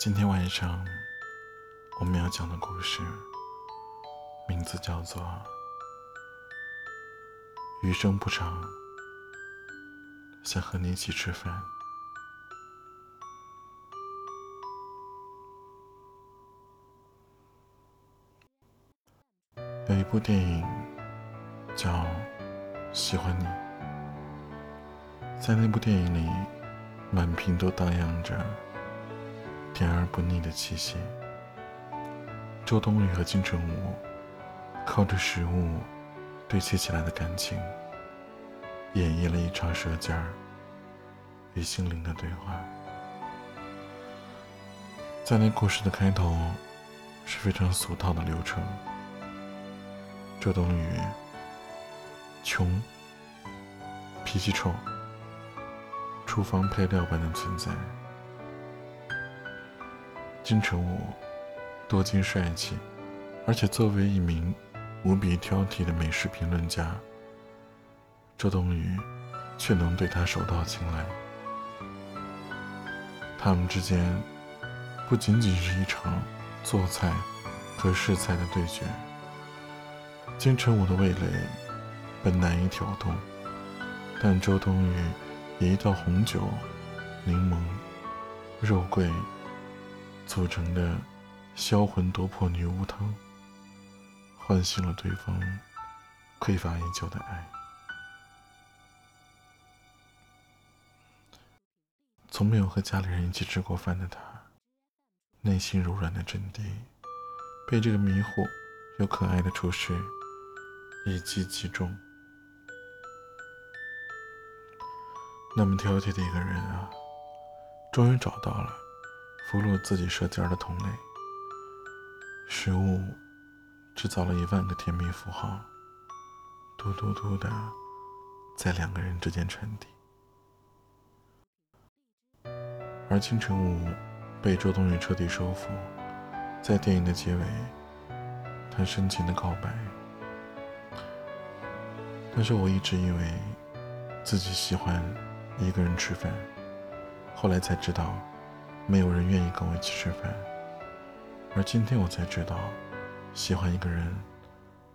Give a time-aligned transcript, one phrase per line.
[0.00, 0.82] 今天晚上
[2.00, 3.02] 我们要讲的故事，
[4.48, 5.22] 名字叫做
[7.82, 8.64] 《余生不长，
[10.42, 11.52] 想和你一起吃饭》。
[19.90, 20.66] 有一部电影
[21.76, 21.90] 叫
[22.90, 23.44] 《喜欢你》，
[25.38, 26.26] 在那部电影里，
[27.10, 28.42] 满屏都荡漾着。
[29.80, 30.96] 甜而不腻的气息。
[32.66, 33.94] 周冬雨和金城武
[34.86, 35.78] 靠着食物
[36.46, 37.58] 堆砌起来的感情，
[38.92, 40.22] 演绎了一场舌尖
[41.54, 42.62] 与心灵的对话。
[45.24, 46.36] 在那故事的开头
[47.24, 48.62] 是非常俗套的流程。
[50.38, 51.00] 周冬雨
[52.44, 52.82] 穷，
[54.26, 54.74] 脾气臭，
[56.26, 57.70] 厨房配料般的存在。
[60.50, 60.98] 金城武
[61.88, 62.76] 多金帅气，
[63.46, 64.52] 而且作为一名
[65.04, 66.90] 无比挑剔的美食评论家，
[68.36, 68.98] 周冬雨
[69.56, 71.06] 却能对他手到擒来。
[73.38, 74.04] 他们之间
[75.08, 76.20] 不仅仅是一场
[76.64, 77.12] 做菜
[77.76, 78.82] 和试菜的对决。
[80.36, 81.28] 金城武的味蕾
[82.24, 83.14] 本难以挑动，
[84.20, 84.96] 但周冬雨
[85.60, 86.40] 以一道红酒、
[87.24, 87.56] 柠檬、
[88.60, 89.08] 肉桂。
[90.30, 90.96] 组成的
[91.56, 93.12] 销魂夺魄女巫汤，
[94.38, 95.36] 唤醒了对方
[96.38, 97.50] 匮乏已久的爱。
[102.30, 104.20] 从没有和家里人一起吃过饭的他，
[105.40, 106.62] 内心柔软的阵地，
[107.68, 108.46] 被这个迷糊
[109.00, 110.00] 又可爱的厨师
[111.06, 111.92] 一击即中。
[115.56, 116.88] 那么挑剔的一个人啊，
[117.92, 118.79] 终于找到了。
[119.50, 120.84] 俘虏自己舌尖的同类，
[122.48, 123.02] 食物
[123.96, 125.58] 制造了一万个甜蜜符号，
[126.78, 127.50] 嘟嘟嘟的
[128.56, 129.88] 在两个人之间传递。
[133.08, 133.88] 而金城武
[134.40, 135.68] 被周冬雨彻底收服，
[136.62, 137.44] 在电影的结尾，
[138.70, 139.76] 他深情的告白。
[142.32, 143.34] 但是我一直以为
[144.22, 145.02] 自己喜欢
[145.58, 146.32] 一个人吃饭，
[147.34, 148.14] 后来才知道。
[148.90, 150.34] 没有人愿意跟我一起吃饭，
[151.54, 152.58] 而今天我才知道，
[153.32, 154.12] 喜欢一个人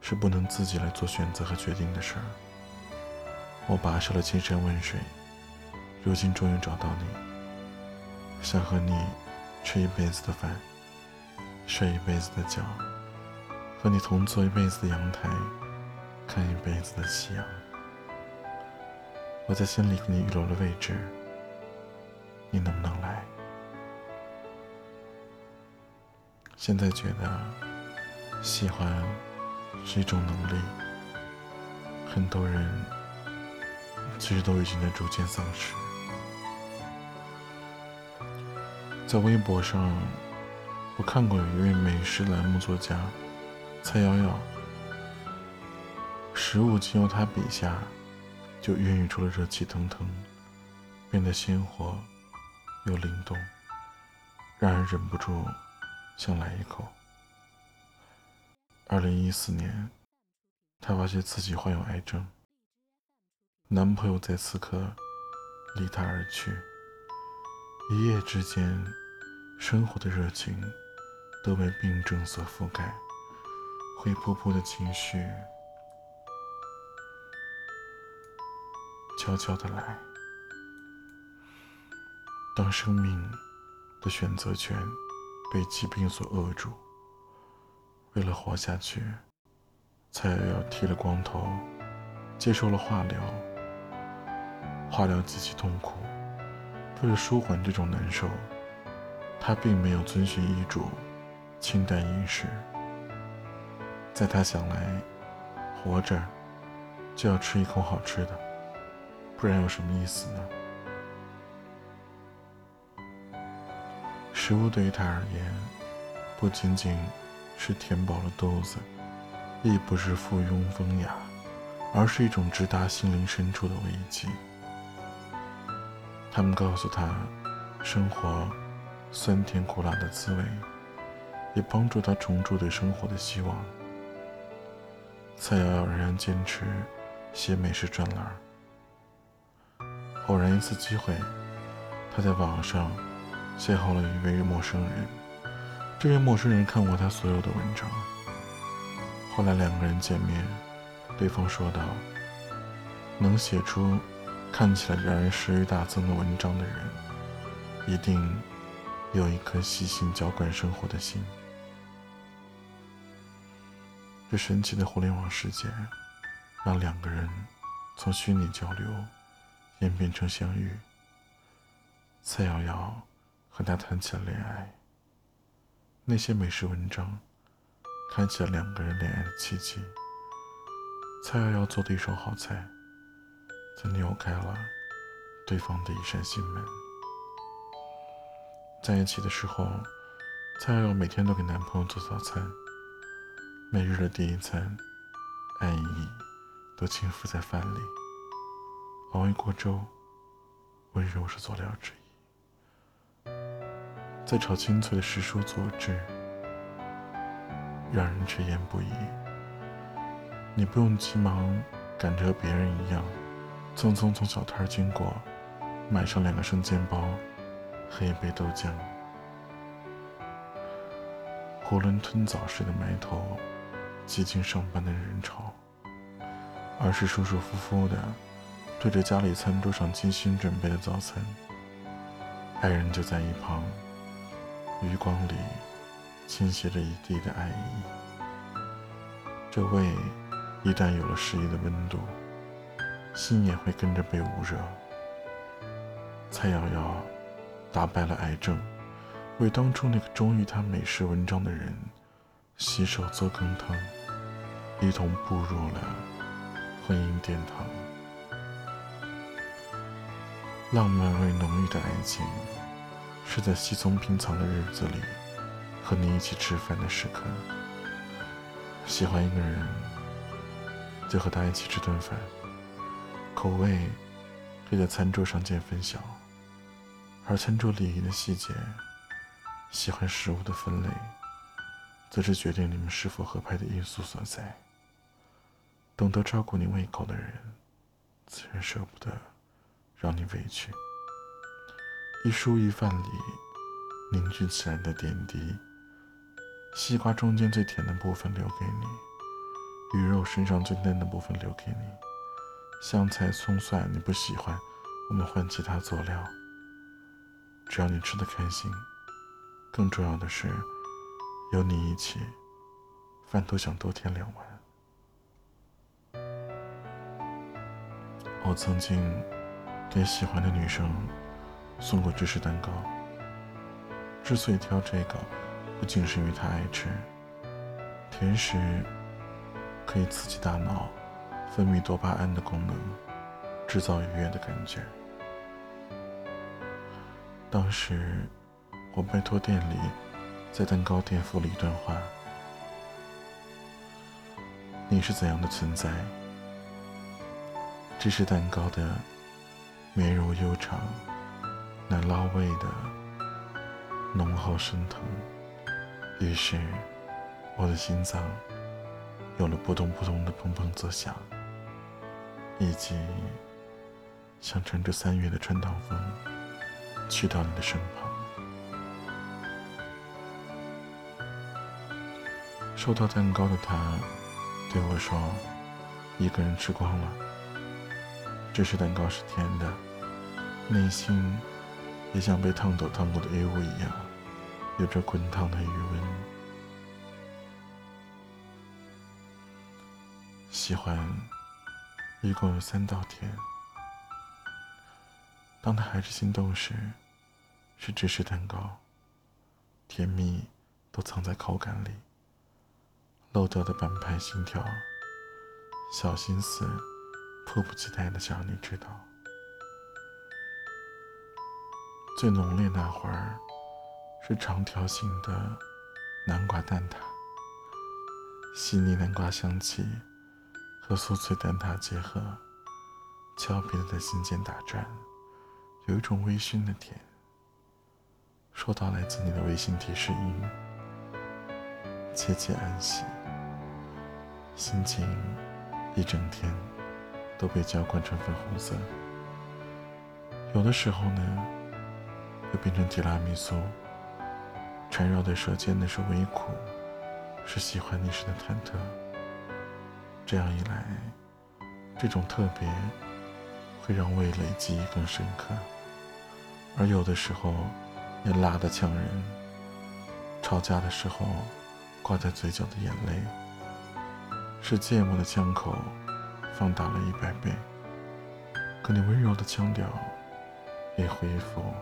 [0.02, 2.22] 是不能自己来做选择和决定的事儿。
[3.68, 5.00] 我跋涉了千山万水，
[6.04, 7.06] 如今终于找到你，
[8.42, 8.94] 想和你
[9.64, 10.54] 吃一辈子的饭，
[11.66, 12.62] 睡一辈子的觉，
[13.82, 15.30] 和你同坐一辈子的阳台，
[16.28, 17.46] 看一辈子的夕阳。
[19.48, 20.98] 我在心里给你预留了位置，
[22.52, 23.24] 你能不能来？
[26.66, 27.40] 现在觉得，
[28.42, 28.92] 喜欢
[29.86, 30.60] 是一种能力，
[32.12, 32.68] 很多人
[34.18, 35.76] 其实都已经在逐渐丧失。
[39.06, 39.96] 在微博上，
[40.98, 43.00] 我看过有一位美食栏目作家
[43.84, 44.40] 蔡瑶瑶，
[46.34, 47.78] 食物经由他笔下
[48.60, 50.00] 就孕育出了热气腾腾，
[51.12, 51.96] 变得鲜活
[52.88, 53.38] 又灵动，
[54.58, 55.46] 让人忍不住。
[56.18, 56.88] 想来一口。
[58.88, 59.90] 二零一四年，
[60.80, 62.26] 她发现自己患有癌症，
[63.68, 64.96] 男朋友在此刻
[65.76, 66.58] 离她而去，
[67.92, 68.86] 一夜之间，
[69.60, 70.60] 生活的热情
[71.44, 72.96] 都被病症所覆盖，
[74.00, 75.28] 灰扑扑的情绪
[79.20, 80.00] 悄悄的来。
[82.56, 83.32] 当生命
[84.02, 84.78] 的选择权。
[85.56, 86.70] 被疾病所扼住。
[88.12, 89.02] 为了活下去，
[90.12, 91.48] 蔡瑶瑶剃了光头，
[92.38, 93.18] 接受了化疗。
[94.92, 95.94] 化疗极其痛苦，
[97.02, 98.28] 为了舒缓这种难受，
[99.40, 100.90] 她并没有遵循医嘱，
[101.62, 102.48] 清淡饮食。
[104.14, 105.02] 在她想来，
[105.82, 106.22] 活着
[107.16, 108.38] 就要吃一口好吃的，
[109.38, 110.50] 不然有什么意思呢？
[114.48, 115.44] 食物对于他而言，
[116.40, 116.96] 不仅仅
[117.58, 118.78] 是填饱了肚子，
[119.64, 121.16] 亦不是附庸风雅，
[121.96, 124.28] 而是一种直达心灵深处的慰藉。
[126.32, 127.10] 他们告诉他，
[127.84, 128.48] 生活
[129.12, 130.44] 酸甜苦辣的滋味，
[131.56, 133.58] 也帮助他重铸对生活的希望。
[135.38, 136.66] 蔡瑶瑶仍然坚持
[137.34, 138.32] 写美食专栏。
[140.28, 141.16] 偶然一次机会，
[142.16, 142.92] 他在网上。
[143.58, 145.08] 邂逅了一位陌生人。
[145.98, 147.90] 这位陌生人看过他所有的文章。
[149.36, 150.46] 后来两个人见面，
[151.18, 151.82] 对方说道
[153.18, 153.98] ：“能写出
[154.52, 156.76] 看起来让人食欲大增的文章的人，
[157.88, 158.36] 一定
[159.14, 161.24] 有一颗细心浇灌生活的心。”
[164.30, 165.68] 这神奇的互联网世界，
[166.66, 167.30] 让两个人
[167.96, 168.88] 从虚拟交流
[169.80, 170.72] 演变成相遇。
[172.22, 173.02] 蔡瑶瑶
[173.58, 174.78] 和他谈起了恋爱，
[176.04, 177.18] 那些美食文章。
[178.12, 179.82] 开启了两个人恋爱的契机。
[181.24, 182.68] 蔡瑶瑶做的一手好菜，
[183.82, 184.56] 则扭开了
[185.48, 186.64] 对方的一扇心门。
[188.84, 189.68] 在一起的时候，
[190.62, 192.46] 蔡瑶瑶每天都给男朋友做早餐，
[193.72, 194.78] 每日的第一餐，
[195.62, 196.10] 爱意
[196.78, 197.80] 都倾覆在饭里。
[199.14, 199.82] 熬一锅粥，
[200.92, 202.05] 温柔是佐料之一。
[204.26, 206.00] 在炒清脆的时蔬佐汁。
[207.94, 208.92] 让人直言不已。
[210.56, 211.64] 你不用急忙
[211.98, 213.04] 赶着和别人一样，
[213.76, 215.14] 匆匆从小摊经过，
[215.90, 217.08] 买上两个生煎包
[217.90, 218.70] 和一杯豆浆。
[221.64, 223.38] 囫囵吞枣似的埋头
[224.06, 225.54] 挤进上班的人潮，
[226.80, 227.96] 而是舒舒服服的
[228.80, 231.24] 对着家里餐桌上精心准备的早餐，
[232.62, 233.64] 爱人就在一旁，
[234.82, 235.34] 余光里。
[236.28, 237.84] 倾泻着一地的爱意，
[239.52, 239.86] 这胃
[240.64, 242.00] 一旦有了适宜的温度，
[243.14, 244.58] 心也会跟着被捂热。
[246.32, 246.96] 蔡瑶瑶
[247.72, 248.60] 打败了癌症，
[249.38, 251.72] 为当初那个忠于她美食文章的人
[252.58, 253.78] 洗手做羹汤，
[254.82, 255.96] 一同步入了
[256.88, 257.64] 婚姻殿堂。
[260.72, 262.26] 浪漫而浓郁的爱情，
[263.26, 265.02] 是在稀松平常的日子里。
[265.88, 267.22] 和你一起吃饭的时刻，
[268.88, 269.68] 喜欢一个人，
[271.08, 272.18] 就和他一起吃顿饭。
[273.36, 273.88] 口味
[274.68, 276.00] 可以在餐桌上见分晓，
[277.28, 278.52] 而餐桌礼仪的细节，
[279.70, 280.90] 喜欢食物的分类，
[282.10, 284.58] 则是决定你们是否合拍的因素所在。
[285.96, 287.32] 懂得照顾你胃口的人，
[288.26, 289.16] 自然舍不得
[289.98, 290.72] 让你委屈。
[292.26, 293.10] 一蔬一饭里
[294.12, 295.56] 凝聚起来的点滴。
[296.74, 301.86] 西瓜中间最甜的部分留给你，鱼肉身上最嫩的部分留给你，
[302.82, 304.58] 香菜、葱蒜你不喜欢，
[305.12, 306.24] 我们换其他佐料。
[307.70, 308.72] 只要你吃的开心，
[309.72, 310.50] 更重要的是
[311.54, 312.20] 有你一起，
[313.28, 314.44] 饭都想多添两碗。
[318.44, 319.00] 我曾经
[319.92, 320.92] 给喜欢的女生
[321.80, 322.70] 送过芝士蛋糕，
[324.24, 325.16] 之所以挑这个。
[325.78, 326.88] 不仅是因为他爱吃
[328.10, 328.58] 甜食，
[329.86, 330.88] 可以刺激大脑
[331.54, 332.74] 分泌多巴胺的功能，
[333.68, 334.80] 制造愉悦的感觉。
[337.52, 338.26] 当时
[338.94, 339.76] 我拜托店里
[340.54, 341.94] 在蛋糕店附了一段话
[344.88, 345.90] ：“你是怎样的存在？
[348.00, 348.96] 芝士蛋糕的
[349.94, 350.80] 绵柔悠长，
[351.88, 352.66] 那捞味的
[354.14, 355.02] 浓厚升腾。”
[356.20, 356.60] 于是，
[357.58, 358.24] 我的心脏
[359.38, 361.14] 有了扑通扑通的砰砰作响，
[362.58, 362.96] 以及
[364.40, 366.00] 想乘着三月的穿堂风
[367.10, 368.10] 去到你的身旁。
[372.78, 373.76] 收到蛋糕的他
[374.72, 375.20] 对我说
[376.20, 377.08] ：“一个人吃光了，
[378.54, 379.74] 芝士蛋糕是甜的，
[380.70, 381.38] 内心
[382.16, 383.92] 也像被烫斗烫过的异物一样。”
[384.78, 386.04] 有着滚烫的余温，
[390.52, 390.98] 喜欢
[392.22, 393.34] 一共有三道甜。
[395.62, 396.74] 当他还是心动时，
[397.78, 398.82] 是芝士蛋糕，
[399.88, 400.46] 甜蜜
[400.92, 401.92] 都藏在口感里。
[403.32, 404.62] 漏掉的半拍心跳，
[405.94, 406.68] 小心思，
[407.48, 408.88] 迫不及待的想让你知道。
[412.18, 413.38] 最浓烈那会儿。
[414.28, 415.32] 是长条形的
[416.26, 416.96] 南瓜蛋挞，
[418.56, 419.86] 细腻南瓜香气
[420.82, 422.20] 和酥脆蛋挞结合，
[423.38, 424.84] 俏皮的在心间打转，
[425.86, 427.00] 有一种微醺的甜。
[428.52, 430.42] 收到来自你的微信提示音，
[432.16, 433.04] 切切安息，
[434.56, 435.08] 心情
[435.96, 436.52] 一整天
[437.38, 438.74] 都被浇灌成粉红色。
[440.56, 441.55] 有的时候呢。
[442.54, 443.56] 又变成提拉米苏。
[444.90, 446.52] 缠绕在舌尖的是微苦，
[447.46, 448.74] 是喜欢你时的忐忑。
[450.26, 450.86] 这样一来，
[452.00, 452.68] 这种特别
[453.82, 455.54] 会让味蕾记忆更深刻，
[456.78, 457.54] 而有的时候
[458.24, 459.04] 也辣得呛人。
[460.42, 461.26] 吵架的时候，
[462.02, 463.22] 挂在嘴角的眼泪，
[464.62, 465.76] 是芥末的枪口
[466.54, 467.52] 放大了一百倍。
[468.82, 469.88] 可你温柔的腔调
[470.96, 471.74] 也恢复，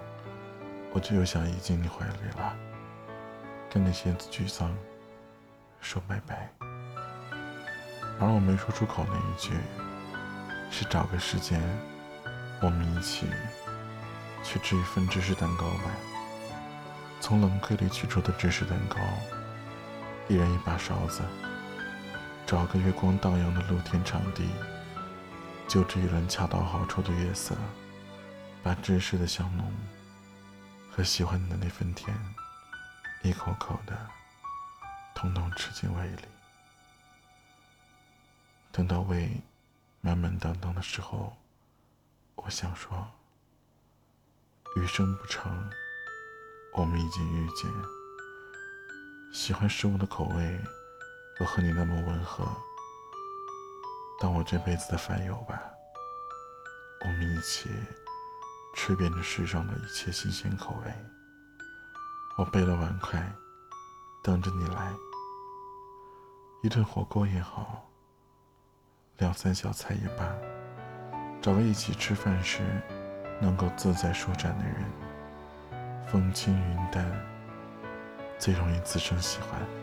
[0.93, 2.55] 我就又想移进你怀里了。
[3.69, 4.71] 跟那些沮丧
[5.81, 6.47] 说拜拜，
[8.19, 9.51] 而我没说出口那一句，
[10.69, 11.59] 是找个时间，
[12.61, 13.25] 我们一起
[14.43, 15.89] 去吃一份芝士蛋糕吧。
[17.19, 18.97] 从冷柜里取出的芝士蛋糕，
[20.27, 21.23] 一人一把勺子，
[22.45, 24.47] 找个月光荡漾的露天场地，
[25.67, 27.55] 就着一轮恰到好处的月色，
[28.61, 29.65] 把芝士的香浓
[30.95, 32.15] 和喜欢你的那份甜。
[33.23, 33.97] 一口口的，
[35.15, 36.21] 统统吃进胃里。
[38.71, 39.41] 等到胃
[40.01, 41.35] 满满当当的时候，
[42.35, 43.09] 我想说：
[44.75, 45.67] 余生不长，
[46.73, 47.71] 我们已经遇见。
[49.33, 50.59] 喜欢食物的口味
[51.39, 52.45] 都和你那么温和，
[54.21, 55.59] 当我这辈子的饭友吧。
[56.99, 57.67] 我们一起
[58.73, 60.93] 吃遍这世上的一切新鲜口味。
[62.37, 63.23] 我备了碗筷，
[64.23, 64.91] 等着你来。
[66.63, 67.89] 一顿火锅也好，
[69.17, 70.25] 两三小菜也罢，
[71.41, 72.61] 找个一起吃饭时
[73.39, 74.83] 能够自在舒展的人，
[76.07, 77.05] 风轻云淡，
[78.39, 79.82] 最容易滋生喜欢。